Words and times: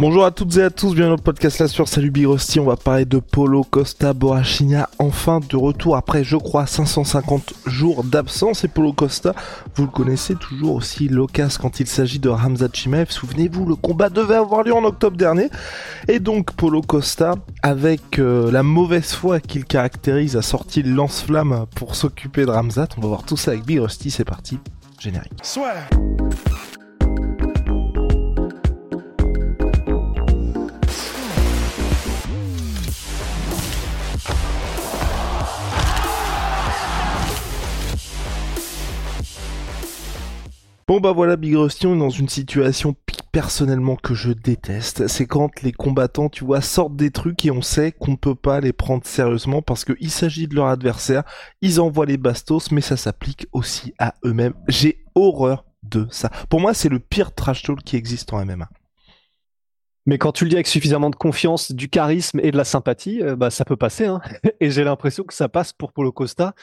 Bonjour 0.00 0.24
à 0.24 0.30
toutes 0.30 0.56
et 0.58 0.62
à 0.62 0.70
tous, 0.70 0.94
bienvenue 0.94 1.16
dans 1.16 1.16
le 1.16 1.22
podcast 1.22 1.58
là 1.58 1.66
sur 1.66 1.88
Salut 1.88 2.12
Big. 2.12 2.28
On 2.28 2.62
va 2.62 2.76
parler 2.76 3.04
de 3.04 3.18
Polo 3.18 3.64
Costa 3.64 4.12
Borrachina, 4.12 4.88
enfin 5.00 5.40
de 5.40 5.56
retour 5.56 5.96
après, 5.96 6.22
je 6.22 6.36
crois, 6.36 6.66
550 6.66 7.54
jours 7.66 8.04
d'absence. 8.04 8.62
Et 8.62 8.68
Polo 8.68 8.92
Costa, 8.92 9.34
vous 9.74 9.86
le 9.86 9.90
connaissez 9.90 10.36
toujours 10.36 10.76
aussi 10.76 11.08
loquace 11.08 11.58
quand 11.58 11.80
il 11.80 11.88
s'agit 11.88 12.20
de 12.20 12.28
Ramzat 12.28 12.68
Chimaev. 12.72 13.10
Souvenez-vous, 13.10 13.66
le 13.66 13.74
combat 13.74 14.08
devait 14.08 14.36
avoir 14.36 14.62
lieu 14.62 14.72
en 14.72 14.84
octobre 14.84 15.16
dernier. 15.16 15.48
Et 16.06 16.20
donc 16.20 16.52
Polo 16.52 16.80
Costa, 16.80 17.34
avec 17.64 18.20
euh, 18.20 18.52
la 18.52 18.62
mauvaise 18.62 19.12
foi 19.14 19.40
qu'il 19.40 19.64
caractérise, 19.64 20.36
a 20.36 20.42
sorti 20.42 20.84
le 20.84 20.92
lance-flamme 20.92 21.66
pour 21.74 21.96
s'occuper 21.96 22.46
de 22.46 22.52
Ramzat. 22.52 22.86
On 22.98 23.00
va 23.00 23.08
voir 23.08 23.24
tout 23.24 23.36
ça 23.36 23.50
avec 23.50 23.64
Big 23.64 23.80
Rusty, 23.80 24.12
c'est 24.12 24.24
parti, 24.24 24.60
générique. 25.00 25.32
Bon 40.88 41.00
bah 41.00 41.12
voilà 41.12 41.36
Big 41.36 41.54
Rusty, 41.54 41.86
on 41.86 41.96
est 41.96 41.98
dans 41.98 42.08
une 42.08 42.30
situation 42.30 42.96
personnellement 43.30 43.94
que 43.94 44.14
je 44.14 44.32
déteste. 44.32 45.06
C'est 45.06 45.26
quand 45.26 45.60
les 45.60 45.70
combattants, 45.70 46.30
tu 46.30 46.46
vois, 46.46 46.62
sortent 46.62 46.96
des 46.96 47.10
trucs 47.10 47.44
et 47.44 47.50
on 47.50 47.60
sait 47.60 47.92
qu'on 47.92 48.16
peut 48.16 48.34
pas 48.34 48.60
les 48.60 48.72
prendre 48.72 49.04
sérieusement 49.04 49.60
parce 49.60 49.84
qu'il 49.84 50.10
s'agit 50.10 50.48
de 50.48 50.54
leur 50.54 50.68
adversaire. 50.68 51.24
Ils 51.60 51.78
envoient 51.78 52.06
les 52.06 52.16
bastos, 52.16 52.70
mais 52.70 52.80
ça 52.80 52.96
s'applique 52.96 53.46
aussi 53.52 53.92
à 53.98 54.14
eux-mêmes. 54.24 54.54
J'ai 54.68 55.04
horreur 55.14 55.66
de 55.82 56.06
ça. 56.10 56.30
Pour 56.48 56.58
moi, 56.58 56.72
c'est 56.72 56.88
le 56.88 57.00
pire 57.00 57.34
trash 57.34 57.64
talk 57.64 57.82
qui 57.82 57.96
existe 57.96 58.32
en 58.32 58.42
MMA. 58.42 58.70
Mais 60.06 60.16
quand 60.16 60.32
tu 60.32 60.44
le 60.44 60.48
dis 60.48 60.56
avec 60.56 60.68
suffisamment 60.68 61.10
de 61.10 61.16
confiance, 61.16 61.70
du 61.70 61.90
charisme 61.90 62.40
et 62.42 62.50
de 62.50 62.56
la 62.56 62.64
sympathie, 62.64 63.20
euh, 63.20 63.36
bah 63.36 63.50
ça 63.50 63.66
peut 63.66 63.76
passer. 63.76 64.06
Hein. 64.06 64.22
et 64.60 64.70
j'ai 64.70 64.84
l'impression 64.84 65.24
que 65.24 65.34
ça 65.34 65.50
passe 65.50 65.74
pour 65.74 65.92
Polo 65.92 66.12
Costa. 66.12 66.54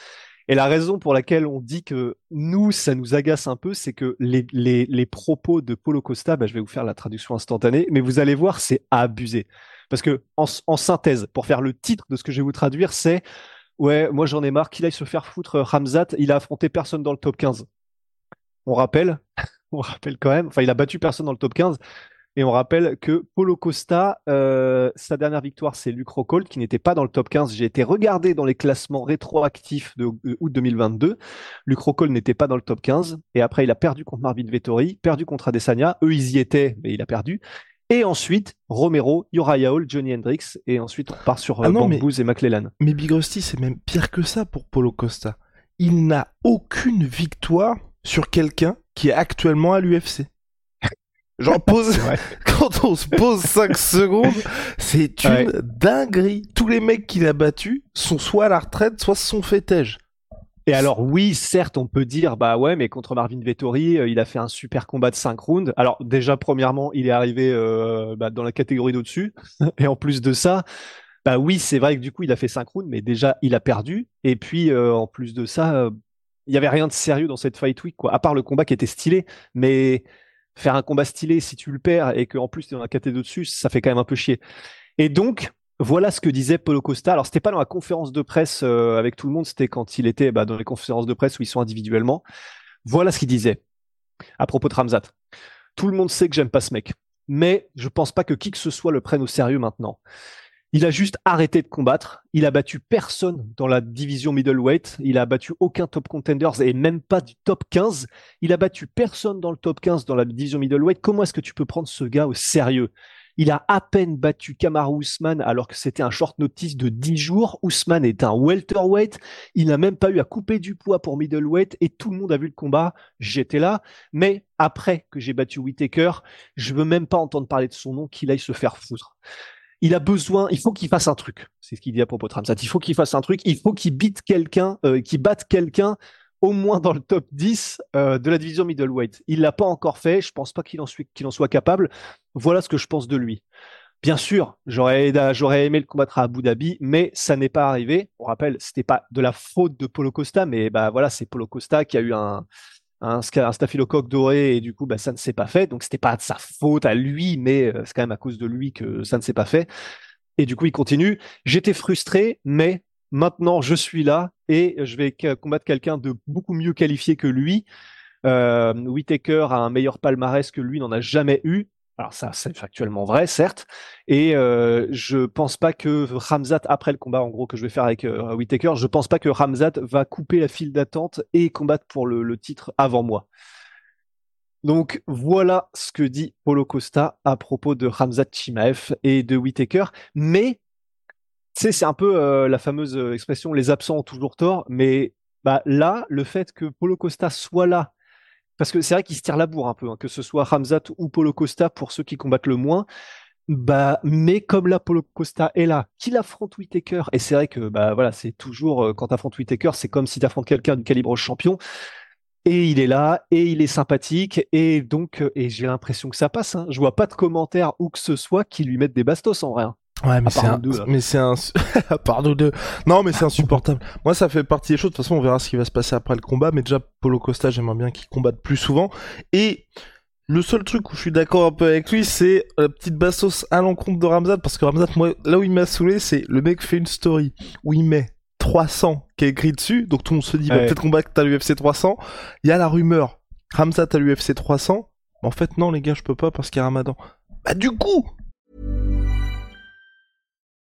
Et 0.48 0.54
la 0.54 0.66
raison 0.66 0.98
pour 0.98 1.12
laquelle 1.12 1.46
on 1.46 1.60
dit 1.60 1.82
que 1.82 2.16
nous, 2.30 2.70
ça 2.70 2.94
nous 2.94 3.14
agace 3.14 3.48
un 3.48 3.56
peu, 3.56 3.74
c'est 3.74 3.92
que 3.92 4.16
les, 4.20 5.06
propos 5.06 5.60
de 5.60 5.74
Polo 5.74 6.00
Costa, 6.00 6.36
bah, 6.36 6.46
je 6.46 6.54
vais 6.54 6.60
vous 6.60 6.66
faire 6.66 6.84
la 6.84 6.94
traduction 6.94 7.34
instantanée, 7.34 7.86
mais 7.90 8.00
vous 8.00 8.20
allez 8.20 8.36
voir, 8.36 8.60
c'est 8.60 8.82
abusé. 8.92 9.46
Parce 9.88 10.02
que 10.02 10.22
en, 10.36 10.46
en, 10.66 10.76
synthèse, 10.76 11.26
pour 11.32 11.46
faire 11.46 11.60
le 11.60 11.74
titre 11.74 12.04
de 12.10 12.16
ce 12.16 12.22
que 12.22 12.30
je 12.30 12.38
vais 12.38 12.44
vous 12.44 12.52
traduire, 12.52 12.92
c'est 12.92 13.22
ouais, 13.78 14.10
moi 14.10 14.26
j'en 14.26 14.42
ai 14.42 14.50
marre 14.50 14.70
qu'il 14.70 14.84
aille 14.84 14.92
se 14.92 15.04
faire 15.04 15.26
foutre 15.26 15.60
Ramzat, 15.60 16.08
il 16.18 16.32
a 16.32 16.36
affronté 16.36 16.68
personne 16.68 17.02
dans 17.02 17.12
le 17.12 17.18
top 17.18 17.36
15. 17.36 17.66
On 18.66 18.74
rappelle, 18.74 19.18
on 19.72 19.80
rappelle 19.80 20.18
quand 20.18 20.30
même, 20.30 20.48
enfin 20.48 20.62
il 20.62 20.70
a 20.70 20.74
battu 20.74 20.98
personne 20.98 21.26
dans 21.26 21.32
le 21.32 21.38
top 21.38 21.54
15. 21.54 21.78
Et 22.38 22.44
on 22.44 22.50
rappelle 22.50 22.98
que 22.98 23.24
Polo 23.34 23.56
Costa, 23.56 24.20
euh, 24.28 24.90
sa 24.94 25.16
dernière 25.16 25.40
victoire, 25.40 25.74
c'est 25.74 25.90
Luc 25.90 26.08
Rockhold, 26.08 26.48
qui 26.48 26.58
n'était 26.58 26.78
pas 26.78 26.94
dans 26.94 27.02
le 27.02 27.08
top 27.08 27.30
15. 27.30 27.54
J'ai 27.54 27.64
été 27.64 27.82
regardé 27.82 28.34
dans 28.34 28.44
les 28.44 28.54
classements 28.54 29.04
rétroactifs 29.04 29.96
de, 29.96 30.04
août 30.04 30.52
2022. 30.52 31.16
Luc 31.64 31.78
Rockhold 31.78 32.12
n'était 32.12 32.34
pas 32.34 32.46
dans 32.46 32.56
le 32.56 32.60
top 32.60 32.82
15. 32.82 33.18
Et 33.34 33.40
après, 33.40 33.64
il 33.64 33.70
a 33.70 33.74
perdu 33.74 34.04
contre 34.04 34.22
Marvin 34.22 34.44
Vettori, 34.46 34.98
perdu 35.00 35.24
contre 35.24 35.48
Adesanya. 35.48 35.96
Eux, 36.02 36.12
ils 36.12 36.32
y 36.32 36.38
étaient, 36.38 36.76
mais 36.84 36.92
il 36.92 37.00
a 37.00 37.06
perdu. 37.06 37.40
Et 37.88 38.04
ensuite, 38.04 38.54
Romero, 38.68 39.26
Uriah 39.32 39.72
Hall, 39.72 39.86
Johnny 39.88 40.14
Hendricks. 40.14 40.58
Et 40.66 40.78
ensuite, 40.78 41.12
on 41.12 41.24
part 41.24 41.38
sur 41.38 41.64
ah 41.64 41.70
non, 41.70 41.88
mais, 41.88 41.98
et 41.98 42.24
McClellan. 42.24 42.64
Mais 42.80 42.92
Big 42.92 43.12
Rusty, 43.12 43.40
c'est 43.40 43.58
même 43.58 43.78
pire 43.78 44.10
que 44.10 44.20
ça 44.20 44.44
pour 44.44 44.66
Polo 44.66 44.92
Costa. 44.92 45.38
Il 45.78 46.06
n'a 46.06 46.28
aucune 46.44 47.04
victoire 47.04 47.76
sur 48.04 48.28
quelqu'un 48.28 48.76
qui 48.94 49.08
est 49.08 49.14
actuellement 49.14 49.72
à 49.72 49.80
l'UFC. 49.80 50.26
Genre 51.38 51.62
pose 51.62 51.98
quand 52.46 52.84
on 52.84 52.94
se 52.94 53.08
pose 53.08 53.40
5 53.40 53.76
secondes, 53.76 54.34
c'est 54.78 55.24
une 55.24 55.52
dinguerie. 55.62 56.42
Tous 56.54 56.68
les 56.68 56.80
mecs 56.80 57.06
qu'il 57.06 57.26
a 57.26 57.32
battus 57.32 57.82
sont 57.94 58.18
soit 58.18 58.46
à 58.46 58.48
la 58.48 58.58
retraite, 58.58 59.00
soit 59.00 59.14
se 59.14 59.26
sont 59.26 59.42
fait 59.42 59.60
tège. 59.60 59.98
Et 60.68 60.74
alors 60.74 61.00
oui, 61.00 61.34
certes, 61.34 61.76
on 61.76 61.86
peut 61.86 62.04
dire 62.04 62.36
bah 62.36 62.56
ouais, 62.56 62.74
mais 62.74 62.88
contre 62.88 63.14
Marvin 63.14 63.38
Vettori, 63.40 63.98
euh, 63.98 64.08
il 64.08 64.18
a 64.18 64.24
fait 64.24 64.40
un 64.40 64.48
super 64.48 64.86
combat 64.88 65.10
de 65.10 65.14
5 65.14 65.38
rounds. 65.38 65.72
Alors 65.76 65.96
déjà 66.00 66.36
premièrement, 66.36 66.92
il 66.92 67.06
est 67.06 67.12
arrivé 67.12 67.52
euh, 67.52 68.16
bah, 68.16 68.30
dans 68.30 68.42
la 68.42 68.50
catégorie 68.50 68.92
d'au-dessus 68.92 69.32
et 69.78 69.86
en 69.86 69.94
plus 69.94 70.20
de 70.20 70.32
ça, 70.32 70.64
bah 71.24 71.38
oui, 71.38 71.58
c'est 71.60 71.78
vrai 71.78 71.96
que 71.96 72.00
du 72.00 72.10
coup, 72.10 72.24
il 72.24 72.32
a 72.32 72.36
fait 72.36 72.48
5 72.48 72.68
rounds 72.68 72.88
mais 72.90 73.00
déjà 73.00 73.36
il 73.42 73.54
a 73.54 73.60
perdu 73.60 74.08
et 74.24 74.34
puis 74.34 74.70
euh, 74.70 74.92
en 74.92 75.06
plus 75.06 75.34
de 75.34 75.46
ça, 75.46 75.88
il 76.48 76.54
y 76.54 76.56
avait 76.56 76.68
rien 76.68 76.88
de 76.88 76.92
sérieux 76.92 77.28
dans 77.28 77.36
cette 77.36 77.56
fight 77.56 77.80
week 77.84 77.96
quoi, 77.96 78.12
à 78.12 78.18
part 78.18 78.34
le 78.34 78.42
combat 78.42 78.64
qui 78.64 78.74
était 78.74 78.86
stylé, 78.86 79.24
mais 79.54 80.02
faire 80.56 80.74
un 80.74 80.82
combat 80.82 81.04
stylé 81.04 81.40
si 81.40 81.54
tu 81.54 81.70
le 81.70 81.78
perds 81.78 82.16
et 82.18 82.26
qu'en 82.26 82.48
plus 82.48 82.66
tu 82.66 82.74
es 82.74 82.76
dans 82.76 82.82
la 82.82 82.88
catégorie 82.88 83.22
dessus, 83.22 83.44
ça 83.44 83.68
fait 83.68 83.80
quand 83.80 83.90
même 83.90 83.98
un 83.98 84.04
peu 84.04 84.16
chier. 84.16 84.40
Et 84.98 85.08
donc, 85.08 85.52
voilà 85.78 86.10
ce 86.10 86.20
que 86.20 86.30
disait 86.30 86.58
Polo 86.58 86.80
Costa. 86.80 87.12
Alors, 87.12 87.26
c'était 87.26 87.40
pas 87.40 87.50
dans 87.50 87.58
la 87.58 87.66
conférence 87.66 88.10
de 88.10 88.22
presse 88.22 88.62
euh, 88.62 88.98
avec 88.98 89.14
tout 89.14 89.26
le 89.26 89.32
monde, 89.34 89.46
c'était 89.46 89.68
quand 89.68 89.98
il 89.98 90.06
était 90.06 90.32
bah, 90.32 90.46
dans 90.46 90.56
les 90.56 90.64
conférences 90.64 91.06
de 91.06 91.14
presse 91.14 91.38
où 91.38 91.42
ils 91.42 91.46
sont 91.46 91.60
individuellement. 91.60 92.22
Voilà 92.84 93.12
ce 93.12 93.18
qu'il 93.18 93.28
disait 93.28 93.62
à 94.38 94.46
propos 94.46 94.68
de 94.68 94.74
Ramzat. 94.74 95.02
Tout 95.76 95.88
le 95.88 95.96
monde 95.96 96.10
sait 96.10 96.28
que 96.28 96.34
j'aime 96.34 96.48
pas 96.48 96.62
ce 96.62 96.72
mec, 96.72 96.94
mais 97.28 97.68
je 97.76 97.88
pense 97.88 98.12
pas 98.12 98.24
que 98.24 98.32
qui 98.32 98.50
que 98.50 98.58
ce 98.58 98.70
soit 98.70 98.92
le 98.92 99.02
prenne 99.02 99.20
au 99.20 99.26
sérieux 99.26 99.58
maintenant. 99.58 100.00
Il 100.76 100.84
a 100.84 100.90
juste 100.90 101.16
arrêté 101.24 101.62
de 101.62 101.68
combattre. 101.68 102.22
Il 102.34 102.44
a 102.44 102.50
battu 102.50 102.80
personne 102.80 103.50
dans 103.56 103.66
la 103.66 103.80
division 103.80 104.30
middleweight. 104.30 104.98
Il 105.00 105.16
a 105.16 105.24
battu 105.24 105.54
aucun 105.58 105.86
top 105.86 106.06
contenders 106.06 106.60
et 106.60 106.74
même 106.74 107.00
pas 107.00 107.22
du 107.22 107.34
top 107.44 107.64
15. 107.70 108.06
Il 108.42 108.52
a 108.52 108.58
battu 108.58 108.86
personne 108.86 109.40
dans 109.40 109.50
le 109.50 109.56
top 109.56 109.80
15 109.80 110.04
dans 110.04 110.14
la 110.14 110.26
division 110.26 110.58
middleweight. 110.58 111.00
Comment 111.00 111.22
est-ce 111.22 111.32
que 111.32 111.40
tu 111.40 111.54
peux 111.54 111.64
prendre 111.64 111.88
ce 111.88 112.04
gars 112.04 112.26
au 112.26 112.34
sérieux? 112.34 112.92
Il 113.38 113.50
a 113.50 113.64
à 113.68 113.80
peine 113.80 114.18
battu 114.18 114.54
Kamaru 114.54 115.00
Usman 115.00 115.40
alors 115.40 115.66
que 115.66 115.74
c'était 115.74 116.02
un 116.02 116.10
short 116.10 116.38
notice 116.38 116.76
de 116.76 116.90
10 116.90 117.16
jours. 117.16 117.58
Usman 117.62 118.04
est 118.04 118.22
un 118.22 118.34
welterweight. 118.34 119.18
Il 119.54 119.68
n'a 119.68 119.78
même 119.78 119.96
pas 119.96 120.10
eu 120.10 120.20
à 120.20 120.24
couper 120.24 120.58
du 120.58 120.74
poids 120.74 121.00
pour 121.00 121.16
middleweight 121.16 121.78
et 121.80 121.88
tout 121.88 122.10
le 122.10 122.18
monde 122.18 122.32
a 122.32 122.36
vu 122.36 122.48
le 122.48 122.52
combat. 122.52 122.92
J'étais 123.18 123.60
là. 123.60 123.80
Mais 124.12 124.44
après 124.58 125.06
que 125.10 125.20
j'ai 125.20 125.32
battu 125.32 125.58
Whitaker, 125.58 126.10
je 126.54 126.74
veux 126.74 126.84
même 126.84 127.06
pas 127.06 127.16
entendre 127.16 127.48
parler 127.48 127.68
de 127.68 127.72
son 127.72 127.94
nom, 127.94 128.08
qu'il 128.08 128.30
aille 128.30 128.38
se 128.38 128.52
faire 128.52 128.76
foutre 128.76 129.16
il 129.80 129.94
a 129.94 129.98
besoin, 129.98 130.48
il 130.50 130.58
faut 130.58 130.72
qu'il 130.72 130.88
fasse 130.88 131.08
un 131.08 131.14
truc. 131.14 131.46
C'est 131.60 131.76
ce 131.76 131.80
qu'il 131.80 131.92
dit 131.92 132.00
à 132.00 132.06
propos 132.06 132.28
de 132.28 132.34
Ramsat. 132.34 132.54
Il 132.62 132.68
faut 132.68 132.78
qu'il 132.78 132.94
fasse 132.94 133.14
un 133.14 133.20
truc. 133.20 133.40
Il 133.44 133.58
faut 133.58 133.72
qu'il 133.72 133.96
bite 133.96 134.22
quelqu'un, 134.22 134.78
euh, 134.84 135.00
qu'il 135.00 135.20
batte 135.20 135.46
quelqu'un 135.48 135.96
au 136.40 136.52
moins 136.52 136.80
dans 136.80 136.92
le 136.92 137.00
top 137.00 137.26
10 137.32 137.80
euh, 137.94 138.18
de 138.18 138.30
la 138.30 138.38
division 138.38 138.64
middleweight. 138.64 139.22
Il 139.26 139.40
l'a 139.40 139.52
pas 139.52 139.64
encore 139.64 139.98
fait. 139.98 140.20
Je 140.20 140.32
pense 140.32 140.52
pas 140.52 140.62
qu'il 140.62 140.80
en, 140.80 140.86
soit 141.30 141.48
capable. 141.48 141.90
Voilà 142.34 142.62
ce 142.62 142.68
que 142.68 142.78
je 142.78 142.86
pense 142.86 143.08
de 143.08 143.16
lui. 143.16 143.42
Bien 144.02 144.16
sûr, 144.16 144.56
j'aurais, 144.66 145.12
j'aurais 145.34 145.66
aimé 145.66 145.80
le 145.80 145.86
combattre 145.86 146.18
à 146.18 146.24
Abu 146.24 146.42
Dhabi, 146.42 146.76
mais 146.80 147.10
ça 147.14 147.34
n'est 147.34 147.48
pas 147.48 147.68
arrivé. 147.68 148.10
On 148.18 148.24
rappelle, 148.24 148.56
c'était 148.60 148.82
pas 148.82 149.04
de 149.10 149.20
la 149.20 149.32
faute 149.32 149.78
de 149.80 149.86
Polo 149.86 150.12
Costa, 150.12 150.46
mais 150.46 150.70
bah 150.70 150.90
voilà, 150.90 151.10
c'est 151.10 151.26
Polo 151.26 151.46
Costa 151.46 151.84
qui 151.84 151.96
a 151.96 152.00
eu 152.00 152.12
un, 152.12 152.46
un, 153.00 153.20
un 153.20 153.52
staphylocoque 153.52 154.08
doré 154.08 154.56
et 154.56 154.60
du 154.60 154.74
coup 154.74 154.86
bah, 154.86 154.98
ça 154.98 155.12
ne 155.12 155.16
s'est 155.16 155.32
pas 155.32 155.46
fait. 155.46 155.66
Donc 155.66 155.82
c'était 155.82 155.98
pas 155.98 156.16
de 156.16 156.22
sa 156.22 156.36
faute 156.38 156.86
à 156.86 156.94
lui 156.94 157.36
mais 157.38 157.74
euh, 157.74 157.82
c'est 157.84 157.92
quand 157.94 158.02
même 158.02 158.12
à 158.12 158.16
cause 158.16 158.38
de 158.38 158.46
lui 158.46 158.72
que 158.72 159.04
ça 159.04 159.18
ne 159.18 159.22
s'est 159.22 159.32
pas 159.32 159.44
fait. 159.44 159.68
Et 160.38 160.46
du 160.46 160.56
coup 160.56 160.66
il 160.66 160.72
continue. 160.72 161.18
J'étais 161.44 161.74
frustré 161.74 162.40
mais 162.44 162.82
maintenant 163.10 163.60
je 163.60 163.74
suis 163.74 164.04
là 164.04 164.30
et 164.48 164.76
je 164.84 164.96
vais 164.96 165.12
combattre 165.40 165.64
quelqu'un 165.64 165.98
de 165.98 166.14
beaucoup 166.26 166.54
mieux 166.54 166.72
qualifié 166.72 167.16
que 167.16 167.26
lui. 167.26 167.64
Euh, 168.24 168.74
Whitaker 168.74 169.48
a 169.50 169.56
un 169.56 169.70
meilleur 169.70 169.98
palmarès 169.98 170.50
que 170.50 170.60
lui 170.60 170.80
n'en 170.80 170.90
a 170.90 171.00
jamais 171.00 171.40
eu 171.44 171.68
alors 171.98 172.12
ça, 172.12 172.30
c'est 172.34 172.56
factuellement 172.56 173.04
vrai, 173.04 173.26
certes. 173.26 173.66
Et 174.06 174.36
euh, 174.36 174.86
je 174.90 175.24
pense 175.24 175.56
pas 175.56 175.72
que 175.72 176.06
Ramzat, 176.12 176.60
après 176.66 176.92
le 176.92 176.98
combat 176.98 177.22
en 177.22 177.28
gros 177.30 177.46
que 177.46 177.56
je 177.56 177.62
vais 177.62 177.70
faire 177.70 177.84
avec 177.84 178.04
euh, 178.04 178.34
Whitaker, 178.34 178.74
je 178.76 178.86
pense 178.86 179.08
pas 179.08 179.18
que 179.18 179.30
Ramzat 179.30 179.72
va 179.76 180.04
couper 180.04 180.38
la 180.38 180.48
file 180.48 180.72
d'attente 180.72 181.22
et 181.32 181.48
combattre 181.48 181.86
pour 181.86 182.06
le, 182.06 182.36
titre 182.36 182.74
avant 182.76 183.02
moi. 183.02 183.28
Donc 184.62 185.02
voilà 185.06 185.70
ce 185.72 185.90
que 185.90 186.02
dit 186.02 186.34
Polo 186.44 186.66
Costa 186.66 187.18
à 187.24 187.36
propos 187.36 187.74
de 187.74 187.86
Ramzat 187.86 188.26
Chimaev 188.30 188.94
et 189.02 189.22
de 189.22 189.36
Whitaker. 189.36 189.86
Mais 190.14 190.60
c'est 191.54 191.82
un 191.84 191.94
peu 191.94 192.16
euh, 192.16 192.46
la 192.48 192.58
fameuse 192.58 192.98
expression 193.14 193.54
les 193.54 193.70
absents 193.70 193.96
ont 193.96 194.02
toujours 194.02 194.36
tort. 194.36 194.66
Mais 194.68 195.14
bah, 195.44 195.62
là, 195.64 196.04
le 196.10 196.24
fait 196.24 196.52
que 196.52 196.66
Polo 196.66 196.98
Costa 196.98 197.30
soit 197.30 197.66
là 197.66 197.94
parce 198.56 198.72
que 198.72 198.80
c'est 198.80 198.94
vrai 198.94 199.02
qu'il 199.02 199.16
se 199.16 199.22
tire 199.22 199.36
la 199.36 199.46
bourre 199.46 199.68
un 199.68 199.74
peu, 199.74 199.90
hein, 199.90 199.96
que 199.98 200.08
ce 200.08 200.22
soit 200.22 200.44
Ramzat 200.44 200.80
ou 200.98 201.08
Polo 201.08 201.32
Costa 201.32 201.70
pour 201.70 201.92
ceux 201.92 202.02
qui 202.04 202.16
combattent 202.16 202.46
le 202.46 202.56
moins. 202.56 202.86
Bah, 203.48 204.00
mais 204.02 204.40
comme 204.40 204.66
là, 204.68 204.80
Polo 204.80 205.02
Costa 205.14 205.52
est 205.54 205.66
là, 205.66 205.88
qu'il 205.98 206.16
affronte 206.16 206.58
Whitaker, 206.58 207.04
et 207.12 207.18
c'est 207.20 207.36
vrai 207.36 207.48
que 207.48 207.68
bah 207.68 207.94
voilà, 207.94 208.10
c'est 208.12 208.32
toujours 208.32 208.84
euh, 208.86 208.94
quand 208.94 209.08
t'affrontes 209.08 209.38
Whitaker, 209.38 209.70
c'est 209.74 209.88
comme 209.88 210.06
si 210.08 210.18
t'affrontes 210.20 210.46
quelqu'un 210.46 210.76
du 210.76 210.82
calibre 210.84 211.14
champion. 211.16 211.58
Et 212.44 212.66
il 212.70 212.78
est 212.80 212.86
là, 212.86 213.24
et 213.32 213.42
il 213.50 213.60
est 213.62 213.66
sympathique, 213.66 214.46
et 214.52 214.80
donc, 214.82 215.20
euh, 215.22 215.30
et 215.34 215.50
j'ai 215.50 215.66
l'impression 215.66 216.10
que 216.10 216.16
ça 216.16 216.28
passe. 216.28 216.54
Hein. 216.54 216.66
Je 216.70 216.78
vois 216.78 216.94
pas 216.96 217.06
de 217.06 217.14
commentaires 217.14 217.72
ou 217.80 217.90
que 217.90 217.98
ce 217.98 218.16
soit 218.16 218.44
qui 218.44 218.64
lui 218.64 218.78
mettent 218.78 218.94
des 218.94 219.04
bastos 219.04 219.42
en 219.42 219.52
vrai. 219.52 219.64
hein. 219.64 219.76
Ouais, 220.06 220.20
mais 220.20 220.30
c'est 220.30 220.46
un, 220.46 220.58
deux, 220.58 220.84
mais 220.86 221.00
c'est 221.00 221.18
un, 221.18 221.34
nous 222.22 222.34
deux. 222.34 222.52
Non, 222.86 223.02
mais 223.02 223.12
c'est 223.12 223.24
insupportable. 223.24 223.80
Moi, 224.04 224.14
ça 224.14 224.28
fait 224.28 224.44
partie 224.44 224.72
des 224.72 224.76
choses. 224.76 224.92
De 224.92 224.96
toute 224.96 225.04
façon, 225.04 225.16
on 225.16 225.20
verra 225.20 225.38
ce 225.38 225.48
qui 225.48 225.56
va 225.56 225.64
se 225.64 225.70
passer 225.70 225.96
après 225.96 226.14
le 226.14 226.20
combat. 226.20 226.50
Mais 226.52 226.62
déjà, 226.62 226.78
Polo 227.00 227.18
Costa, 227.18 227.50
j'aimerais 227.50 227.76
bien 227.76 227.90
qu'il 227.90 228.06
combatte 228.08 228.40
plus 228.40 228.56
souvent. 228.56 228.90
Et 229.32 229.66
le 230.28 230.42
seul 230.42 230.62
truc 230.62 230.92
où 230.92 230.96
je 230.96 231.00
suis 231.00 231.12
d'accord 231.12 231.46
un 231.46 231.52
peu 231.52 231.66
avec 231.66 231.90
lui, 231.90 232.04
c'est 232.04 232.46
la 232.56 232.68
petite 232.68 232.94
bastos 232.94 233.46
à 233.50 233.60
l'encontre 233.60 233.98
de 233.98 234.06
Ramzat. 234.06 234.38
Parce 234.38 234.58
que 234.58 234.64
Ramzat, 234.64 234.86
moi, 234.94 235.12
là 235.24 235.38
où 235.38 235.42
il 235.42 235.50
m'a 235.50 235.66
saoulé, 235.66 235.98
c'est 235.98 236.24
le 236.28 236.40
mec 236.40 236.62
fait 236.62 236.76
une 236.76 236.86
story 236.86 237.34
où 237.64 237.72
il 237.72 237.84
met 237.84 238.10
300 238.38 239.06
qui 239.16 239.24
est 239.24 239.28
écrit 239.30 239.52
dessus. 239.52 239.86
Donc 239.86 240.04
tout 240.04 240.14
le 240.14 240.18
monde 240.18 240.24
se 240.24 240.36
dit, 240.36 240.48
bah, 240.48 240.58
peut-être 240.58 240.82
combattre 240.82 241.10
à 241.16 241.24
l'UFC 241.24 241.56
300. 241.56 241.96
Il 242.44 242.50
y 242.50 242.52
a 242.52 242.58
la 242.58 242.68
rumeur. 242.68 243.18
Ramzat 243.54 243.88
à 243.92 243.98
l'UFC 243.98 244.34
300. 244.34 244.88
En 245.22 245.30
fait, 245.32 245.58
non, 245.58 245.72
les 245.72 245.80
gars, 245.80 245.94
je 245.94 246.02
peux 246.02 246.14
pas 246.14 246.30
parce 246.30 246.50
qu'il 246.50 246.60
y 246.60 246.62
a 246.62 246.64
Ramadan. 246.64 246.96
Bah, 247.44 247.54
du 247.54 247.70
coup, 247.70 248.06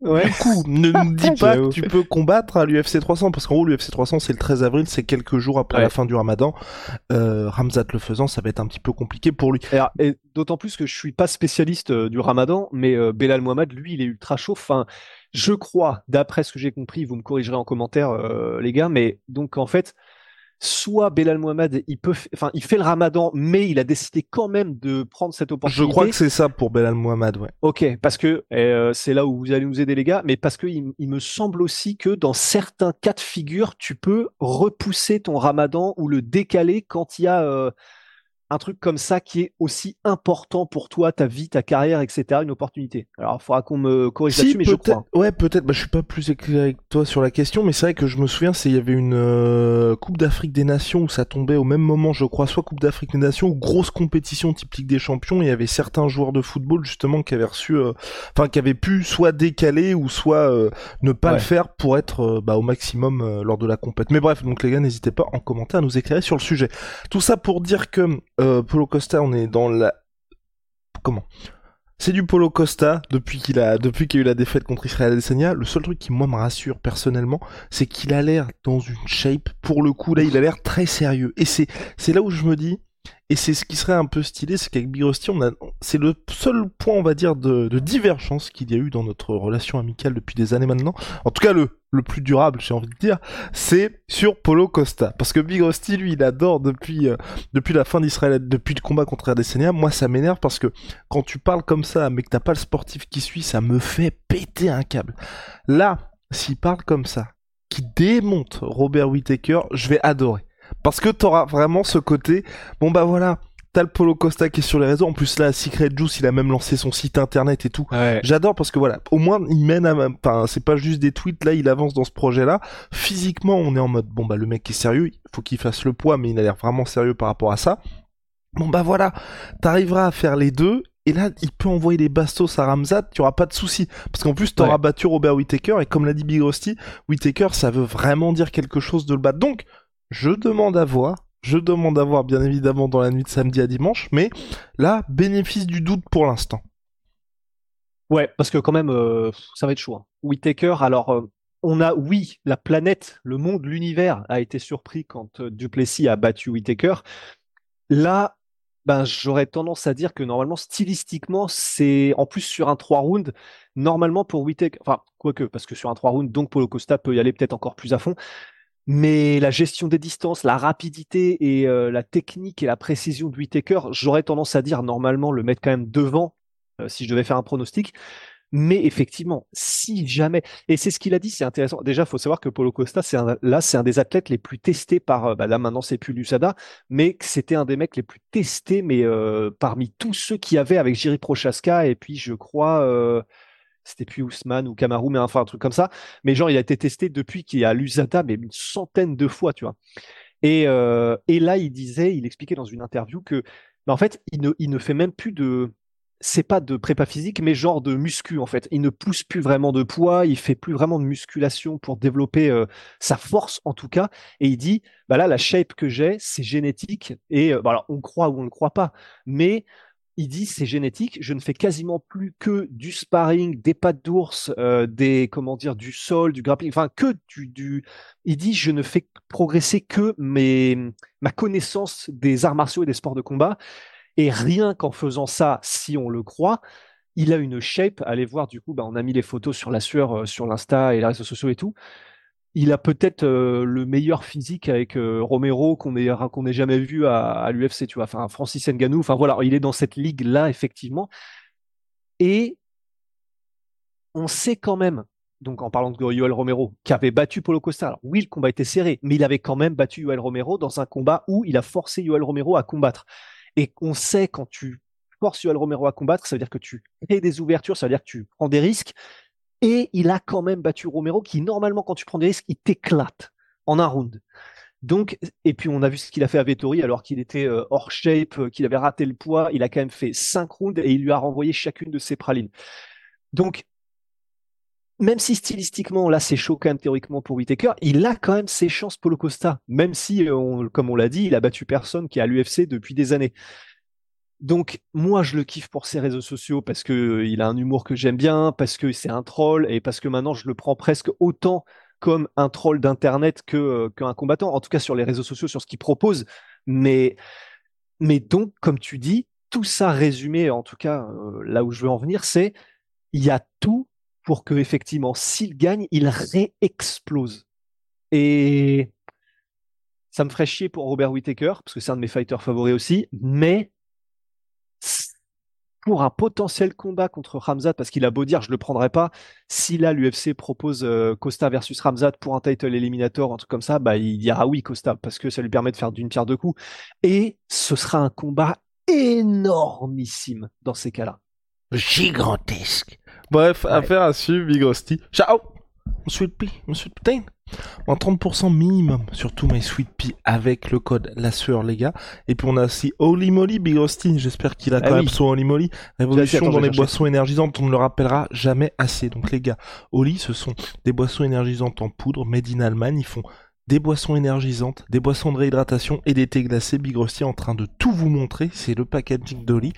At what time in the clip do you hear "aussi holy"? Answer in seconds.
352.64-353.30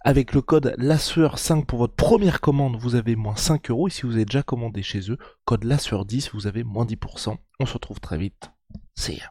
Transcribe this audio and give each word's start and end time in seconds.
Avec 0.00 0.32
le 0.32 0.42
code 0.42 0.74
LASSEUR5 0.78 1.66
pour 1.66 1.78
votre 1.80 1.94
première 1.94 2.40
commande, 2.40 2.76
vous 2.76 2.94
avez 2.94 3.16
moins 3.16 3.36
5 3.36 3.70
euros. 3.70 3.88
Et 3.88 3.90
si 3.90 4.02
vous 4.02 4.14
avez 4.14 4.24
déjà 4.24 4.42
commandé 4.42 4.82
chez 4.82 5.10
eux, 5.10 5.18
code 5.44 5.64
LASSEUR10, 5.64 6.30
vous 6.32 6.46
avez 6.46 6.64
moins 6.64 6.84
10%. 6.84 7.36
On 7.60 7.66
se 7.66 7.72
retrouve 7.74 8.00
très 8.00 8.18
vite. 8.18 8.50
C'est 8.94 9.14
ya. 9.16 9.30